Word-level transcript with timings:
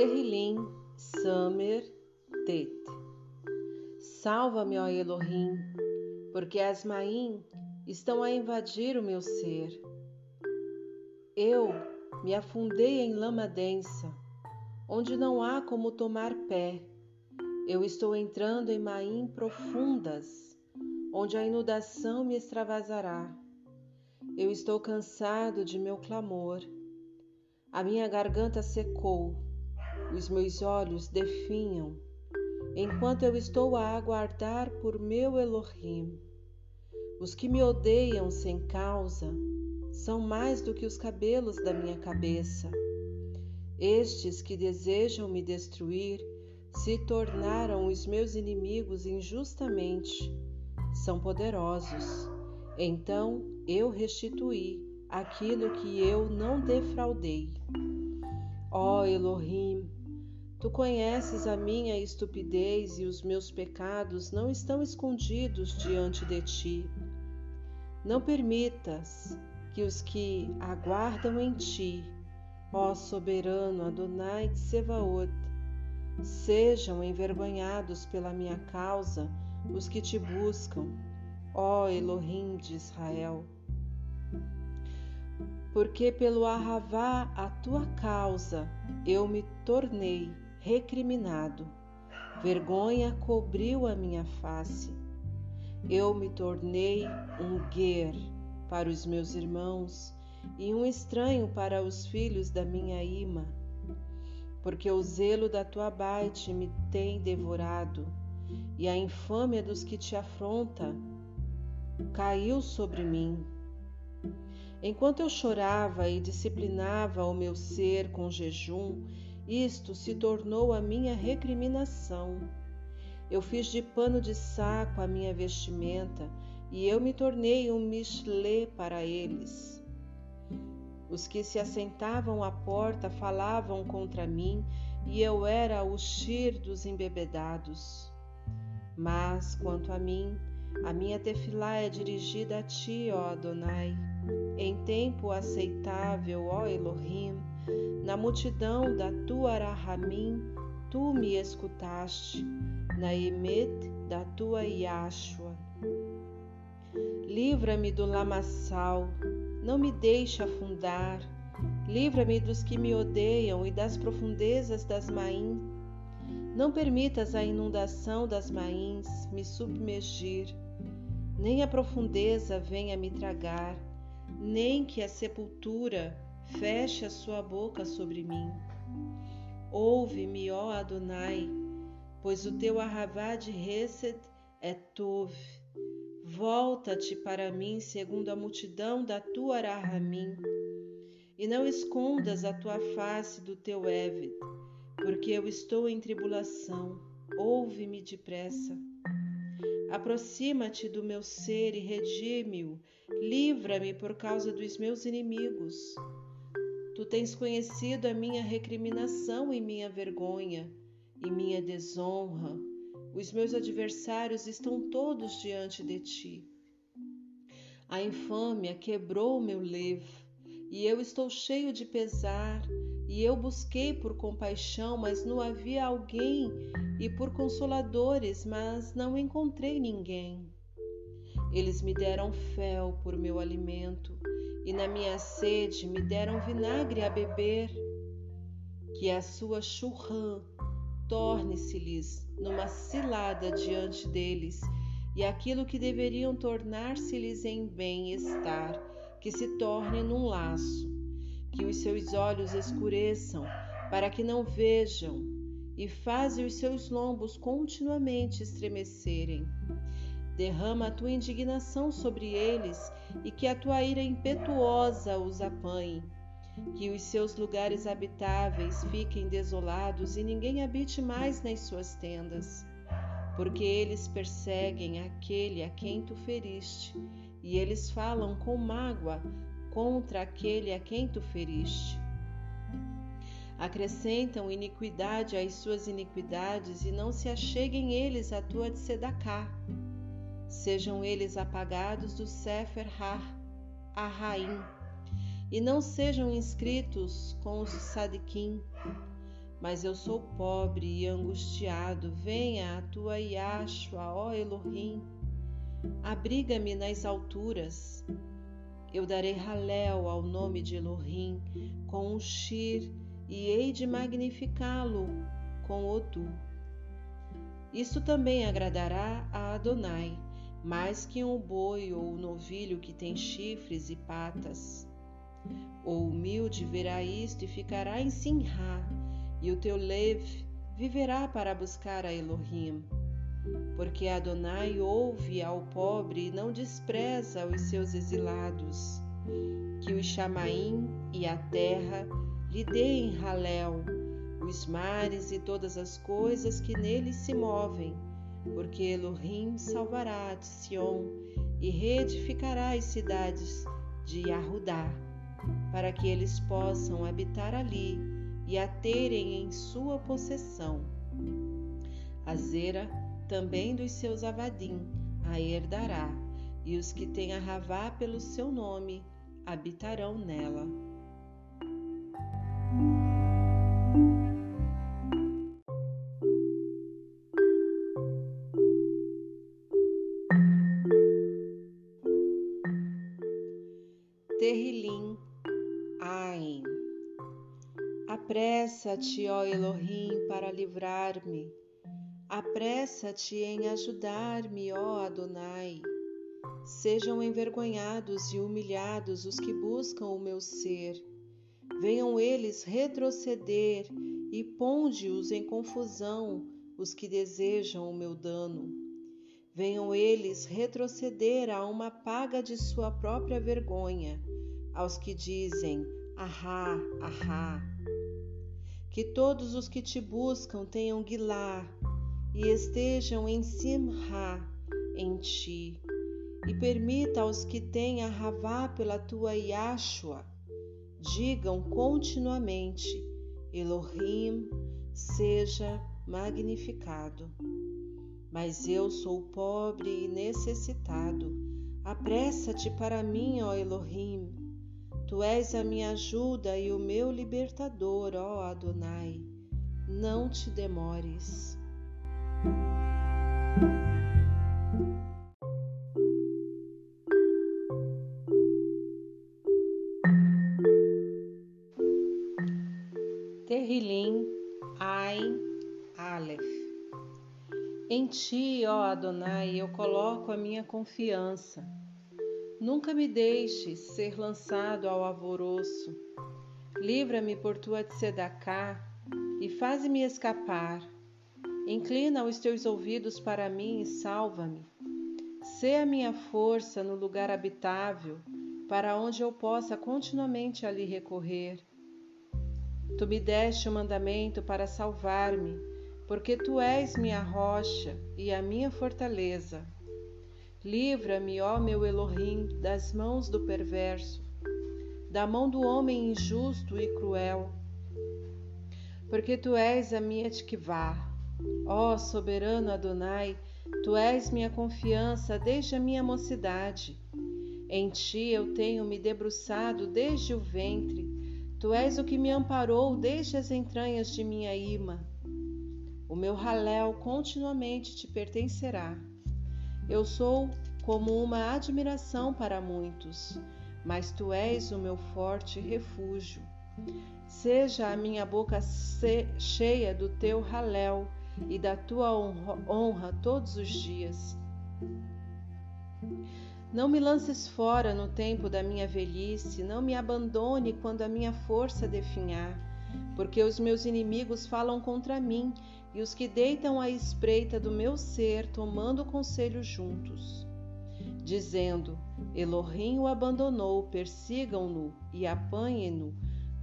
Terrilim, 0.00 0.56
Samer, 0.96 1.84
Tet. 2.46 2.72
Salva-me, 3.98 4.78
ó 4.78 4.88
Elohim, 4.88 5.58
porque 6.32 6.58
as 6.58 6.86
Maim 6.86 7.44
estão 7.86 8.22
a 8.22 8.30
invadir 8.30 8.96
o 8.96 9.02
meu 9.02 9.20
ser. 9.20 9.68
Eu 11.36 11.68
me 12.24 12.34
afundei 12.34 13.00
em 13.00 13.12
lama 13.12 13.46
densa, 13.46 14.10
onde 14.88 15.18
não 15.18 15.42
há 15.42 15.60
como 15.60 15.92
tomar 15.92 16.34
pé. 16.48 16.80
Eu 17.68 17.84
estou 17.84 18.16
entrando 18.16 18.70
em 18.70 18.78
Maim 18.78 19.30
profundas, 19.34 20.58
onde 21.12 21.36
a 21.36 21.44
inundação 21.44 22.24
me 22.24 22.36
extravasará. 22.36 23.30
Eu 24.34 24.50
estou 24.50 24.80
cansado 24.80 25.62
de 25.62 25.78
meu 25.78 25.98
clamor. 25.98 26.60
A 27.70 27.84
minha 27.84 28.08
garganta 28.08 28.62
secou, 28.62 29.49
os 30.14 30.28
meus 30.28 30.62
olhos 30.62 31.08
definham, 31.08 31.96
enquanto 32.74 33.22
eu 33.22 33.36
estou 33.36 33.76
a 33.76 33.96
aguardar 33.96 34.70
por 34.80 34.98
meu 34.98 35.38
Elohim. 35.38 36.18
Os 37.20 37.34
que 37.34 37.48
me 37.48 37.62
odeiam 37.62 38.30
sem 38.30 38.66
causa 38.66 39.30
são 39.92 40.20
mais 40.20 40.62
do 40.62 40.72
que 40.72 40.86
os 40.86 40.96
cabelos 40.96 41.56
da 41.56 41.72
minha 41.72 41.98
cabeça. 41.98 42.70
Estes 43.78 44.40
que 44.40 44.56
desejam 44.56 45.28
me 45.28 45.42
destruir 45.42 46.20
se 46.76 46.98
tornaram 47.06 47.86
os 47.86 48.06
meus 48.06 48.34
inimigos 48.34 49.06
injustamente. 49.06 50.34
São 50.94 51.20
poderosos. 51.20 52.28
Então 52.78 53.44
eu 53.66 53.90
restituí 53.90 54.82
aquilo 55.08 55.70
que 55.72 56.00
eu 56.00 56.30
não 56.30 56.60
defraudei. 56.60 57.52
Ó 58.70 59.04
Elohim, 59.04 59.88
tu 60.60 60.70
conheces 60.70 61.46
a 61.46 61.56
minha 61.56 61.98
estupidez 61.98 62.98
e 62.98 63.04
os 63.06 63.22
meus 63.22 63.50
pecados 63.50 64.30
não 64.30 64.50
estão 64.50 64.82
escondidos 64.82 65.78
diante 65.78 66.26
de 66.26 66.42
ti. 66.42 66.90
Não 68.04 68.20
permitas 68.20 69.38
que 69.72 69.82
os 69.82 70.02
que 70.02 70.54
aguardam 70.60 71.40
em 71.40 71.54
ti, 71.54 72.04
ó 72.74 72.94
soberano 72.94 73.84
Adonai 73.84 74.48
de 74.48 74.58
Sevaot, 74.58 75.30
sejam 76.22 77.02
envergonhados 77.02 78.04
pela 78.04 78.30
minha 78.30 78.58
causa 78.70 79.30
os 79.74 79.88
que 79.88 80.02
te 80.02 80.18
buscam, 80.18 80.86
ó 81.54 81.88
Elohim 81.88 82.58
de 82.58 82.74
Israel. 82.74 83.46
Porque 85.72 86.12
pelo 86.12 86.44
arravá 86.44 87.32
a 87.34 87.48
tua 87.48 87.86
causa 87.96 88.68
eu 89.06 89.26
me 89.26 89.42
tornei 89.64 90.30
recriminado, 90.60 91.66
vergonha 92.42 93.16
cobriu 93.20 93.86
a 93.86 93.94
minha 93.94 94.24
face. 94.42 94.94
Eu 95.88 96.14
me 96.14 96.28
tornei 96.28 97.06
um 97.40 97.66
guer 97.70 98.14
para 98.68 98.88
os 98.88 99.06
meus 99.06 99.34
irmãos 99.34 100.14
e 100.58 100.74
um 100.74 100.84
estranho 100.84 101.48
para 101.48 101.82
os 101.82 102.06
filhos 102.06 102.50
da 102.50 102.62
minha 102.62 103.02
ima, 103.02 103.46
porque 104.62 104.90
o 104.90 105.02
zelo 105.02 105.48
da 105.48 105.64
tua 105.64 105.90
baite 105.90 106.52
me 106.52 106.70
tem 106.92 107.18
devorado 107.20 108.06
e 108.78 108.86
a 108.86 108.94
infâmia 108.94 109.62
dos 109.62 109.82
que 109.82 109.96
te 109.96 110.14
afronta 110.14 110.94
caiu 112.12 112.60
sobre 112.60 113.02
mim. 113.02 113.46
Enquanto 114.82 115.20
eu 115.20 115.28
chorava 115.30 116.08
e 116.08 116.20
disciplinava 116.20 117.24
o 117.24 117.34
meu 117.34 117.54
ser 117.54 118.10
com 118.12 118.30
jejum, 118.30 119.02
isto 119.50 119.96
se 119.96 120.14
tornou 120.14 120.72
a 120.72 120.80
minha 120.80 121.12
recriminação. 121.12 122.48
Eu 123.28 123.42
fiz 123.42 123.66
de 123.66 123.82
pano 123.82 124.20
de 124.20 124.32
saco 124.32 125.00
a 125.00 125.08
minha 125.08 125.34
vestimenta 125.34 126.30
e 126.70 126.86
eu 126.86 127.00
me 127.00 127.12
tornei 127.12 127.72
um 127.72 127.80
michelê 127.80 128.68
para 128.76 129.04
eles. 129.04 129.84
Os 131.10 131.26
que 131.26 131.42
se 131.42 131.58
assentavam 131.58 132.44
à 132.44 132.52
porta 132.52 133.10
falavam 133.10 133.84
contra 133.84 134.24
mim 134.24 134.64
e 135.04 135.20
eu 135.20 135.44
era 135.44 135.82
o 135.82 135.98
xir 135.98 136.60
dos 136.60 136.86
embebedados. 136.86 138.08
Mas, 138.96 139.56
quanto 139.56 139.92
a 139.92 139.98
mim, 139.98 140.38
a 140.84 140.92
minha 140.92 141.18
tefilá 141.18 141.74
é 141.74 141.88
dirigida 141.88 142.58
a 142.58 142.62
ti, 142.62 143.10
ó 143.12 143.30
Adonai. 143.30 143.96
Em 144.56 144.76
tempo 144.84 145.32
aceitável, 145.32 146.46
ó 146.46 146.66
Elohim, 146.66 147.36
na 148.04 148.16
multidão 148.16 148.96
da 148.96 149.10
tua 149.26 149.52
Arahamim, 149.52 150.42
tu 150.90 151.12
me 151.12 151.36
escutaste, 151.36 152.44
na 152.98 153.14
emet 153.14 153.90
da 154.08 154.24
tua 154.36 154.64
Yashua. 154.64 155.54
Livra-me 157.26 157.92
do 157.92 158.06
lamaçal, 158.06 159.08
não 159.62 159.78
me 159.78 159.92
deixe 159.92 160.42
afundar. 160.42 161.20
Livra-me 161.86 162.40
dos 162.40 162.62
que 162.62 162.78
me 162.78 162.94
odeiam 162.94 163.66
e 163.66 163.70
das 163.70 163.96
profundezas 163.96 164.84
das 164.84 165.08
maim. 165.08 165.60
Não 166.56 166.72
permitas 166.72 167.34
a 167.34 167.44
inundação 167.44 168.26
das 168.26 168.50
mains 168.50 169.28
me 169.32 169.44
submergir 169.44 170.54
nem 171.40 171.62
a 171.62 171.66
profundeza 171.66 172.60
venha 172.60 172.98
me 172.98 173.10
tragar, 173.10 173.74
nem 174.38 174.84
que 174.84 175.02
a 175.02 175.08
sepultura 175.08 176.14
feche 176.58 177.04
a 177.04 177.10
sua 177.10 177.42
boca 177.42 177.84
sobre 177.84 178.22
mim. 178.22 178.50
Ouve-me, 179.70 180.50
ó 180.50 180.70
Adonai, 180.70 181.48
pois 182.22 182.44
o 182.44 182.58
teu 182.58 182.80
arravá 182.80 183.36
de 183.36 183.50
Hesed 183.50 184.18
é 184.60 184.74
Tov. 184.74 185.32
Volta-te 186.24 187.16
para 187.16 187.50
mim 187.52 187.80
segundo 187.80 188.28
a 188.28 188.36
multidão 188.36 189.04
da 189.04 189.20
tua 189.20 189.58
Arahamim, 189.58 190.36
e 191.38 191.46
não 191.46 191.66
escondas 191.66 192.44
a 192.44 192.52
tua 192.52 192.78
face 192.94 193.40
do 193.40 193.56
teu 193.56 193.88
Eved, 193.88 194.32
porque 194.96 195.30
eu 195.30 195.46
estou 195.46 195.88
em 195.88 196.00
tribulação. 196.00 197.00
Ouve-me 197.38 198.02
depressa. 198.02 198.76
Aproxima-te 199.90 200.88
do 200.88 201.02
meu 201.02 201.22
ser 201.22 201.74
e 201.74 201.80
redime-o, 201.80 202.78
livra-me 203.20 203.94
por 203.94 204.14
causa 204.14 204.52
dos 204.52 204.78
meus 204.78 205.04
inimigos. 205.04 205.94
Tu 207.00 207.06
tens 207.06 207.34
conhecido 207.34 208.06
a 208.06 208.12
minha 208.12 208.42
recriminação 208.42 209.54
e 209.54 209.58
minha 209.58 209.88
vergonha, 209.88 210.70
e 211.24 211.30
minha 211.30 211.62
desonra. 211.62 212.60
Os 213.14 213.32
meus 213.32 213.54
adversários 213.54 214.46
estão 214.46 214.90
todos 214.90 215.40
diante 215.40 215.82
de 215.82 215.98
ti. 216.00 216.44
A 217.88 218.02
infâmia 218.02 218.74
quebrou 218.74 219.38
o 219.38 219.42
meu 219.42 219.60
levo, 219.60 220.12
e 220.70 220.84
eu 220.84 221.00
estou 221.00 221.30
cheio 221.30 221.72
de 221.72 221.86
pesar, 221.86 222.60
e 223.08 223.24
eu 223.24 223.34
busquei 223.34 223.94
por 223.94 224.18
compaixão, 224.18 224.98
mas 224.98 225.24
não 225.24 225.40
havia 225.40 225.86
alguém 225.86 226.52
e 227.00 227.08
por 227.08 227.32
consoladores, 227.32 228.44
mas 228.44 228.94
não 228.94 229.16
encontrei 229.16 229.80
ninguém. 229.80 230.52
Eles 231.50 231.80
me 231.80 231.94
deram 231.94 232.30
fel 232.54 233.00
por 233.02 233.16
meu 233.16 233.38
alimento, 233.38 234.20
e 234.64 234.72
na 234.72 234.86
minha 234.86 235.18
sede 235.18 235.86
me 235.86 236.00
deram 236.02 236.40
vinagre 236.40 237.02
a 237.02 237.10
beber. 237.10 237.70
Que 238.98 239.10
a 239.10 239.22
sua 239.22 239.62
churrã 239.62 240.40
torne-se-lhes 241.08 242.28
numa 242.38 242.66
cilada 242.66 243.50
diante 243.52 244.08
deles, 244.08 244.60
e 245.16 245.24
aquilo 245.24 245.66
que 245.66 245.78
deveriam 245.78 246.34
tornar-se-lhes 246.34 247.44
em 247.44 247.66
bem-estar, 247.66 248.80
que 249.20 249.32
se 249.32 249.58
torne 249.58 250.02
num 250.02 250.26
laço. 250.26 250.88
Que 251.52 251.64
os 251.64 251.76
seus 251.76 252.14
olhos 252.14 252.54
escureçam, 252.54 253.44
para 253.90 254.08
que 254.08 254.22
não 254.22 254.44
vejam, 254.44 255.18
e 255.76 255.88
faze 255.88 256.44
os 256.44 256.54
seus 256.54 256.90
lombos 256.90 257.36
continuamente 257.36 258.42
estremecerem. 258.42 259.44
Derrama 260.40 260.86
a 260.86 260.90
tua 260.90 261.10
indignação 261.10 261.92
sobre 261.92 262.32
eles 262.32 262.90
e 263.22 263.30
que 263.30 263.46
a 263.46 263.54
tua 263.54 263.82
ira 263.82 264.00
impetuosa 264.00 265.18
os 265.18 265.42
apanhe. 265.42 266.02
Que 266.76 266.88
os 266.88 267.02
seus 267.02 267.36
lugares 267.36 267.86
habitáveis 267.86 268.82
fiquem 268.84 269.28
desolados 269.28 270.16
e 270.16 270.24
ninguém 270.24 270.64
habite 270.64 271.02
mais 271.02 271.42
nas 271.42 271.60
suas 271.60 271.94
tendas. 271.96 272.64
Porque 273.36 273.62
eles 273.62 274.08
perseguem 274.08 275.02
aquele 275.02 275.62
a 275.62 275.68
quem 275.68 276.00
tu 276.00 276.16
feriste, 276.16 276.98
e 277.42 277.58
eles 277.58 277.90
falam 277.90 278.34
com 278.36 278.56
mágoa 278.56 279.20
contra 279.74 280.22
aquele 280.22 280.72
a 280.72 280.80
quem 280.80 281.06
tu 281.06 281.20
feriste 281.20 282.00
acrescentam 283.58 284.50
iniquidade 284.50 285.36
às 285.36 285.52
suas 285.52 285.86
iniquidades 285.86 286.86
e 286.86 286.90
não 286.90 287.12
se 287.12 287.28
acheguem 287.28 287.92
eles 287.92 288.32
à 288.32 288.40
tua 288.40 288.70
de 288.70 288.78
sedacá. 288.78 289.46
Sejam 290.50 291.04
eles 291.04 291.36
apagados 291.36 292.12
do 292.14 292.26
Sefer 292.26 292.86
Ha-Arraim 293.00 294.60
e 295.50 295.60
não 295.60 295.80
sejam 295.80 296.28
inscritos 296.30 297.38
com 297.40 297.60
os 297.60 297.70
Sadiquim. 297.70 298.60
mas 299.60 299.84
eu 299.84 299.94
sou 299.94 300.20
pobre 300.36 300.86
e 300.86 301.06
angustiado. 301.06 302.12
Venha 302.16 302.78
a 302.78 302.82
tua 302.82 303.18
Yashua, 303.18 304.12
ó 304.12 304.32
Elohim. 304.32 305.00
Abriga-me 306.02 306.74
nas 306.74 307.04
alturas. 307.04 308.04
Eu 308.92 309.06
darei 309.06 309.34
Halel 309.34 310.08
ao 310.08 310.20
nome 310.20 310.62
de 310.62 310.76
Elohim 310.76 311.40
com 311.86 312.16
um 312.16 312.18
shir 312.18 312.90
e 313.28 313.46
hei 313.46 313.72
de 313.72 313.86
magnificá-lo 313.86 315.08
com 315.66 315.88
Odu. 315.88 316.26
Isso 317.72 318.00
também 318.00 318.46
agradará 318.46 319.28
a 319.32 319.54
Adonai, 319.54 320.18
mais 320.62 321.06
que 321.06 321.24
um 321.24 321.38
boi 321.38 321.92
ou 321.92 322.12
um 322.12 322.16
novilho 322.16 322.78
que 322.78 322.92
tem 322.92 323.16
chifres 323.16 323.90
e 323.90 323.96
patas. 323.96 324.86
O 325.84 325.92
humilde 325.92 326.64
verá 326.64 327.02
isto 327.02 327.44
e 327.44 327.48
ficará 327.48 328.00
em 328.00 328.10
Sinhá, 328.10 328.82
e 329.40 329.50
o 329.50 329.56
teu 329.56 329.76
Lev 329.76 330.22
viverá 330.76 331.26
para 331.26 331.54
buscar 331.54 332.04
a 332.04 332.12
Elohim. 332.12 332.84
Porque 333.76 334.06
Adonai 334.08 334.78
ouve 334.80 335.42
ao 335.42 335.62
pobre 335.72 336.26
e 336.26 336.30
não 336.30 336.52
despreza 336.52 337.46
os 337.46 337.62
seus 337.62 337.94
exilados. 337.94 339.00
Que 339.80 339.94
o 339.94 340.02
Chamaim 340.02 340.88
e 341.12 341.26
a 341.26 341.36
terra 341.36 342.06
lhe 342.50 342.64
deem 342.64 343.16
Halel, 343.18 343.82
os 344.42 344.66
mares 344.66 345.32
e 345.32 345.38
todas 345.38 345.78
as 345.78 345.96
coisas 345.98 346.60
que 346.60 346.78
neles 346.78 347.16
se 347.16 347.32
movem, 347.32 347.94
porque 348.42 348.82
Elohim 348.82 349.58
salvará 349.58 350.34
de 350.34 350.46
Sion 350.46 351.04
e 351.60 351.70
reedificará 351.70 352.72
as 352.72 352.84
cidades 352.84 353.64
de 354.04 354.28
Yahudá, 354.28 354.88
para 355.70 355.92
que 355.92 356.08
eles 356.08 356.40
possam 356.40 357.04
habitar 357.04 357.54
ali 357.54 357.98
e 358.46 358.58
a 358.58 358.66
terem 358.66 359.42
em 359.42 359.50
sua 359.50 359.98
possessão. 359.98 360.80
A 362.26 362.34
Zera 362.34 362.88
também 363.28 363.76
dos 363.76 363.92
seus 363.92 364.24
avadim 364.24 364.80
a 365.24 365.40
herdará, 365.40 366.10
e 366.64 366.76
os 366.76 366.92
que 366.92 367.06
têm 367.06 367.32
a 367.32 367.38
Ravá 367.38 367.90
pelo 367.90 368.20
seu 368.20 368.50
nome 368.50 369.02
habitarão 369.46 370.18
nela. 370.18 370.89
Apressa-te, 388.80 389.28
ó 389.28 389.44
Elohim, 389.44 390.26
para 390.26 390.50
livrar-me. 390.50 391.52
Apressa-te 392.26 393.36
em 393.36 393.68
ajudar-me, 393.68 394.72
ó 394.72 395.00
Adonai. 395.00 395.82
Sejam 396.64 397.22
envergonhados 397.22 398.32
e 398.32 398.38
humilhados 398.38 399.26
os 399.26 399.38
que 399.38 399.52
buscam 399.52 400.06
o 400.06 400.18
meu 400.18 400.40
ser. 400.40 400.94
Venham 401.82 402.18
eles 402.18 402.62
retroceder 402.62 403.86
e 404.32 404.42
ponde-os 404.42 405.30
em 405.30 405.44
confusão 405.44 406.46
os 406.78 406.94
que 406.94 407.06
desejam 407.06 407.90
o 407.90 407.94
meu 407.94 408.14
dano. 408.14 408.72
Venham 409.54 409.94
eles 409.94 410.46
retroceder 410.46 411.50
a 411.50 411.66
uma 411.66 411.90
paga 411.90 412.42
de 412.42 412.56
sua 412.56 412.90
própria 412.90 413.38
vergonha 413.38 414.18
aos 414.72 414.96
que 414.96 415.12
dizem: 415.12 415.84
Ahá, 416.16 416.78
ahá. 417.02 417.62
Que 418.90 419.04
todos 419.04 419.54
os 419.54 419.68
que 419.68 419.80
te 419.80 420.00
buscam 420.00 420.64
tenham 420.64 421.02
Guilá 421.02 421.64
e 422.34 422.48
estejam 422.48 423.28
em 423.28 423.42
Simha 423.42 424.44
em 424.96 425.16
ti, 425.16 425.80
e 426.46 426.54
permita 426.54 427.22
aos 427.22 427.44
que 427.44 427.60
têm 427.60 428.06
Ravá 428.06 428.68
pela 428.68 428.98
tua 428.98 429.34
Yashua, 429.34 430.24
digam 431.00 431.62
continuamente: 431.62 432.88
Elohim 433.52 434.48
seja 434.92 435.80
magnificado. 436.06 437.30
Mas 438.32 438.68
eu 438.68 438.90
sou 438.90 439.22
pobre 439.22 440.04
e 440.04 440.08
necessitado. 440.08 441.34
Apressa-te 441.84 442.70
para 442.70 443.02
mim, 443.02 443.40
ó 443.40 443.54
Elohim. 443.54 444.32
Tu 445.10 445.24
és 445.24 445.56
a 445.56 445.64
minha 445.64 445.90
ajuda 445.90 446.56
e 446.56 446.70
o 446.70 446.78
meu 446.78 447.10
libertador, 447.10 448.14
ó 448.14 448.42
Adonai. 448.42 449.20
Não 449.88 450.28
te 450.28 450.48
demores. 450.50 451.58
Terrilim, 463.48 464.24
Ain, 464.78 465.40
Aleph. 465.98 466.40
Em 467.90 468.06
ti, 468.06 468.64
ó 468.64 468.82
Adonai, 468.82 469.60
eu 469.60 469.72
coloco 469.72 470.30
a 470.30 470.36
minha 470.36 470.62
confiança. 470.62 471.79
Nunca 472.60 472.92
me 472.92 473.08
deixes 473.08 473.78
ser 473.94 474.20
lançado 474.20 474.86
ao 474.86 475.02
alvoroço. 475.02 475.96
Livra-me 476.76 477.34
por 477.34 477.56
tua 477.56 477.82
tzedakah 477.82 478.78
e 479.40 479.48
faze-me 479.48 480.02
escapar. 480.02 480.86
Inclina 481.66 482.22
os 482.22 482.38
teus 482.38 482.66
ouvidos 482.66 483.18
para 483.18 483.48
mim 483.48 483.80
e 483.80 483.86
salva-me. 483.86 484.62
Sê 485.42 485.76
a 485.76 485.86
minha 485.86 486.12
força 486.12 486.84
no 486.84 486.94
lugar 486.94 487.30
habitável, 487.30 488.18
para 488.68 488.94
onde 488.94 489.22
eu 489.22 489.32
possa 489.32 489.74
continuamente 489.74 490.66
ali 490.66 490.84
recorrer. 490.84 491.64
Tu 492.98 493.06
me 493.06 493.18
deste 493.18 493.70
o 493.70 493.72
mandamento 493.72 494.42
para 494.42 494.66
salvar-me, 494.66 495.58
porque 496.06 496.36
tu 496.36 496.60
és 496.60 496.94
minha 496.98 497.22
rocha 497.22 497.96
e 498.18 498.30
a 498.30 498.42
minha 498.42 498.70
fortaleza. 498.70 499.66
Livra-me, 500.62 501.40
ó 501.40 501.58
meu 501.58 501.86
Elohim, 501.86 502.60
das 502.60 502.92
mãos 502.92 503.30
do 503.30 503.40
perverso, 503.46 504.22
da 505.10 505.26
mão 505.26 505.48
do 505.48 505.62
homem 505.62 506.10
injusto 506.10 506.78
e 506.78 506.86
cruel. 506.96 507.50
Porque 509.08 509.38
tu 509.38 509.56
és 509.56 509.94
a 509.94 510.02
minha 510.02 510.28
tikvá, 510.28 510.98
ó 511.66 511.96
soberano 511.96 512.70
Adonai, 512.70 513.38
tu 513.82 513.96
és 513.96 514.30
minha 514.30 514.50
confiança 514.50 515.38
desde 515.38 515.76
a 515.76 515.80
minha 515.80 516.02
mocidade. 516.02 516.94
Em 517.66 517.88
ti 517.88 518.28
eu 518.28 518.52
tenho 518.52 518.84
me 518.84 518.98
debruçado 518.98 519.86
desde 519.86 520.34
o 520.34 520.40
ventre, 520.40 521.08
tu 521.58 521.72
és 521.72 521.96
o 521.96 522.04
que 522.04 522.18
me 522.18 522.30
amparou 522.30 522.98
desde 522.98 523.38
as 523.38 523.50
entranhas 523.50 524.12
de 524.12 524.22
minha 524.22 524.54
ima. 524.54 525.02
O 526.06 526.14
meu 526.14 526.34
raléu 526.34 526.92
continuamente 526.92 527.96
te 527.96 528.06
pertencerá 528.06 528.94
eu 529.90 530.04
sou 530.04 530.48
como 530.82 531.20
uma 531.20 531.52
admiração 531.52 532.32
para 532.32 532.60
muitos, 532.60 533.36
mas 533.84 534.12
tu 534.12 534.32
és 534.32 534.70
o 534.70 534.78
meu 534.78 534.96
forte 534.96 535.58
refúgio. 535.58 536.40
Seja 537.26 537.88
a 537.88 537.96
minha 537.96 538.24
boca 538.24 538.60
cheia 539.38 539.92
do 539.92 540.08
teu 540.08 540.40
raléu 540.40 541.08
e 541.48 541.58
da 541.58 541.76
tua 541.76 542.12
honra 542.68 543.12
todos 543.20 543.56
os 543.56 543.68
dias. 543.68 544.38
Não 546.72 546.88
me 546.88 547.00
lances 547.00 547.48
fora 547.48 547.92
no 547.92 548.06
tempo 548.06 548.48
da 548.48 548.62
minha 548.62 548.86
velhice, 548.86 549.64
não 549.64 549.82
me 549.82 549.94
abandone 549.96 550.72
quando 550.72 551.02
a 551.02 551.08
minha 551.08 551.32
força 551.32 551.88
definhar, 551.88 552.56
porque 553.16 553.42
os 553.42 553.58
meus 553.58 553.84
inimigos 553.84 554.46
falam 554.46 554.80
contra 554.80 555.20
mim 555.20 555.52
e 555.94 556.00
os 556.00 556.14
que 556.14 556.28
deitam 556.28 556.80
à 556.80 556.88
espreita 556.88 557.58
do 557.58 557.70
meu 557.70 557.96
ser, 557.96 558.46
tomando 558.52 559.04
conselho 559.04 559.62
juntos, 559.62 560.46
dizendo: 561.24 561.98
Elohim 562.34 562.98
o 562.98 563.06
abandonou, 563.06 563.84
persigam-no 563.84 564.94
e 565.12 565.26
apanhem-no, 565.26 566.14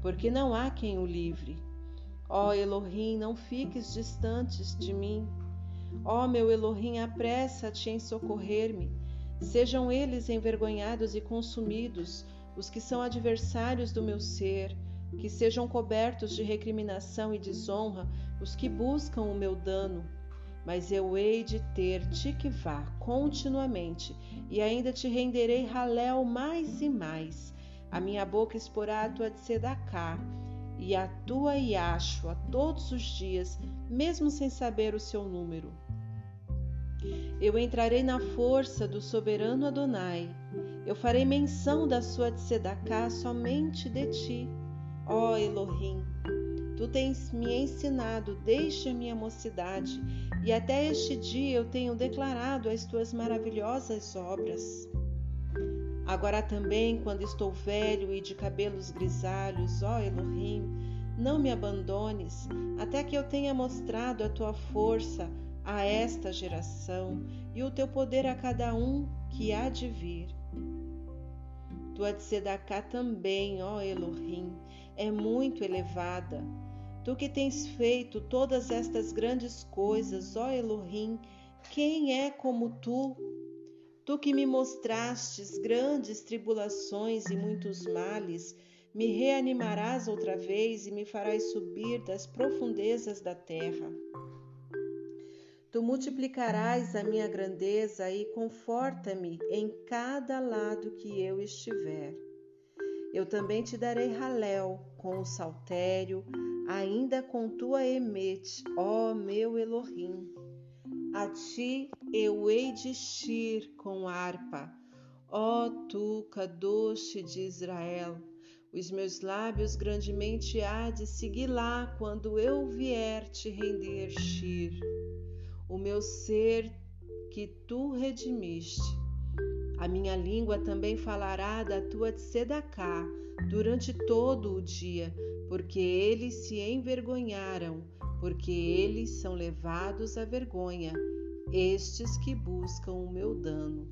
porque 0.01 0.31
não 0.31 0.53
há 0.53 0.69
quem 0.69 0.97
o 0.97 1.05
livre. 1.05 1.57
Ó 2.29 2.53
Elohim, 2.53 3.17
não 3.17 3.35
fiques 3.35 3.93
distantes 3.93 4.77
de 4.77 4.93
mim. 4.93 5.27
Ó 6.03 6.27
meu 6.27 6.51
Elohim, 6.51 6.99
apressa-te 6.99 7.89
em 7.89 7.99
socorrer-me. 7.99 8.91
Sejam 9.41 9.91
eles 9.91 10.29
envergonhados 10.29 11.15
e 11.15 11.21
consumidos, 11.21 12.25
os 12.55 12.69
que 12.69 12.81
são 12.81 13.01
adversários 13.01 13.91
do 13.91 14.01
meu 14.01 14.19
ser, 14.19 14.75
que 15.17 15.29
sejam 15.29 15.67
cobertos 15.67 16.35
de 16.35 16.43
recriminação 16.43 17.33
e 17.33 17.39
desonra 17.39 18.07
os 18.41 18.55
que 18.55 18.69
buscam 18.69 19.21
o 19.23 19.35
meu 19.35 19.55
dano, 19.55 20.05
mas 20.65 20.91
eu 20.91 21.17
hei 21.17 21.43
de 21.43 21.59
ter 21.73 22.05
tikvá 22.09 22.85
continuamente, 22.99 24.15
e 24.49 24.61
ainda 24.61 24.91
te 24.91 25.07
renderei 25.07 25.65
raléu 25.65 26.25
mais 26.25 26.81
e 26.81 26.89
mais. 26.89 27.53
A 27.89 27.99
minha 27.99 28.25
boca 28.25 28.57
exporá 28.57 29.03
a 29.03 29.09
tua 29.09 29.31
tzedakah, 29.31 30.19
e 30.77 30.95
a 30.95 31.07
tua 31.25 31.55
Yashua 31.55 32.35
todos 32.51 32.91
os 32.91 33.01
dias, 33.01 33.59
mesmo 33.89 34.29
sem 34.29 34.49
saber 34.49 34.93
o 34.93 34.99
seu 34.99 35.23
número. 35.23 35.71
Eu 37.39 37.57
entrarei 37.57 38.03
na 38.03 38.19
força 38.19 38.87
do 38.87 39.01
soberano 39.01 39.67
Adonai. 39.67 40.29
Eu 40.85 40.95
farei 40.95 41.25
menção 41.25 41.87
da 41.87 42.01
sua 42.01 42.31
tzedakah 42.31 43.09
somente 43.09 43.89
de 43.89 44.07
ti, 44.07 44.49
ó 45.05 45.37
Elohim. 45.37 46.03
Tu 46.77 46.87
tens 46.87 47.31
me 47.31 47.51
ensinado 47.63 48.35
desde 48.45 48.89
a 48.89 48.93
minha 48.93 49.15
mocidade, 49.15 49.99
e 50.45 50.53
até 50.53 50.85
este 50.85 51.17
dia 51.17 51.57
eu 51.57 51.65
tenho 51.65 51.95
declarado 51.95 52.69
as 52.69 52.85
tuas 52.85 53.11
maravilhosas 53.11 54.15
obras. 54.15 54.87
Agora 56.05 56.41
também, 56.41 57.01
quando 57.01 57.23
estou 57.23 57.51
velho 57.51 58.13
e 58.13 58.21
de 58.21 58.35
cabelos 58.35 58.91
grisalhos, 58.91 59.81
ó 59.81 59.99
Elohim, 59.99 60.63
não 61.17 61.39
me 61.39 61.51
abandones, 61.51 62.47
até 62.77 63.03
que 63.03 63.15
eu 63.15 63.23
tenha 63.23 63.55
mostrado 63.55 64.23
a 64.23 64.29
tua 64.29 64.53
força 64.53 65.27
a 65.65 65.83
esta 65.83 66.31
geração 66.31 67.25
e 67.55 67.63
o 67.63 67.71
teu 67.71 67.87
poder 67.87 68.27
a 68.27 68.35
cada 68.35 68.75
um 68.75 69.09
que 69.31 69.51
há 69.51 69.67
de 69.67 69.89
vir. 69.89 70.27
Tua 71.95 72.13
tzedakah 72.13 72.83
também, 72.83 73.63
ó 73.63 73.81
Elohim, 73.81 74.53
é 74.95 75.09
muito 75.09 75.63
elevada. 75.63 76.43
Tu 77.07 77.15
que 77.15 77.29
tens 77.29 77.65
feito 77.65 78.19
todas 78.19 78.69
estas 78.69 79.13
grandes 79.13 79.63
coisas, 79.63 80.35
ó 80.35 80.51
Elohim, 80.51 81.17
quem 81.71 82.21
é 82.21 82.29
como 82.29 82.81
tu? 82.81 83.15
Tu 84.03 84.19
que 84.19 84.33
me 84.33 84.45
mostrastes 84.45 85.57
grandes 85.57 86.19
tribulações 86.19 87.23
e 87.27 87.37
muitos 87.37 87.85
males, 87.85 88.53
me 88.93 89.05
reanimarás 89.05 90.09
outra 90.09 90.35
vez 90.35 90.85
e 90.85 90.91
me 90.91 91.05
farás 91.05 91.53
subir 91.53 92.03
das 92.03 92.27
profundezas 92.27 93.21
da 93.21 93.33
terra. 93.33 93.89
Tu 95.71 95.81
multiplicarás 95.81 96.93
a 96.93 97.05
minha 97.05 97.29
grandeza 97.29 98.11
e 98.11 98.25
conforta-me 98.33 99.39
em 99.49 99.69
cada 99.85 100.41
lado 100.41 100.91
que 100.97 101.21
eu 101.21 101.41
estiver. 101.41 102.13
Eu 103.13 103.25
também 103.25 103.63
te 103.63 103.77
darei 103.77 104.13
Halel 104.13 104.77
com 104.97 105.19
o 105.19 105.25
saltério, 105.25 106.25
ainda 106.67 107.23
com 107.23 107.49
tua 107.49 107.85
emete, 107.85 108.63
ó 108.77 109.13
meu 109.13 109.57
Elohim. 109.57 110.29
A 111.13 111.29
ti 111.29 111.89
eu 112.13 112.49
hei 112.49 112.73
de 112.73 112.93
xir 112.93 113.73
com 113.77 114.07
harpa, 114.07 114.71
ó 115.29 115.69
tu, 115.87 116.27
Kadosh 116.31 117.13
de 117.23 117.41
Israel. 117.41 118.21
Os 118.73 118.91
meus 118.91 119.21
lábios 119.21 119.75
grandemente 119.75 120.61
há 120.61 120.91
de 120.91 121.07
seguir 121.07 121.47
lá 121.47 121.95
quando 121.97 122.37
eu 122.37 122.67
vier 122.67 123.29
te 123.29 123.49
render 123.49 124.11
xir. 124.11 124.79
O 125.69 125.77
meu 125.77 126.01
ser 126.01 126.71
que 127.31 127.47
tu 127.65 127.93
redimiste. 127.93 129.06
A 129.77 129.87
minha 129.87 130.15
língua 130.15 130.59
também 130.59 130.97
falará 130.97 131.63
da 131.63 131.81
tua 131.81 132.11
tzedakah 132.11 133.05
durante 133.49 133.93
todo 133.93 134.55
o 134.55 134.61
dia, 134.61 135.13
porque 135.47 135.79
eles 135.79 136.33
se 136.47 136.59
envergonharam 136.59 137.83
porque 138.19 138.51
eles 138.51 139.21
são 139.21 139.33
levados 139.33 140.17
à 140.17 140.25
vergonha, 140.25 140.93
estes 141.51 142.17
que 142.17 142.33
buscam 142.33 142.93
o 142.93 143.11
meu 143.11 143.35
dano. 143.35 143.87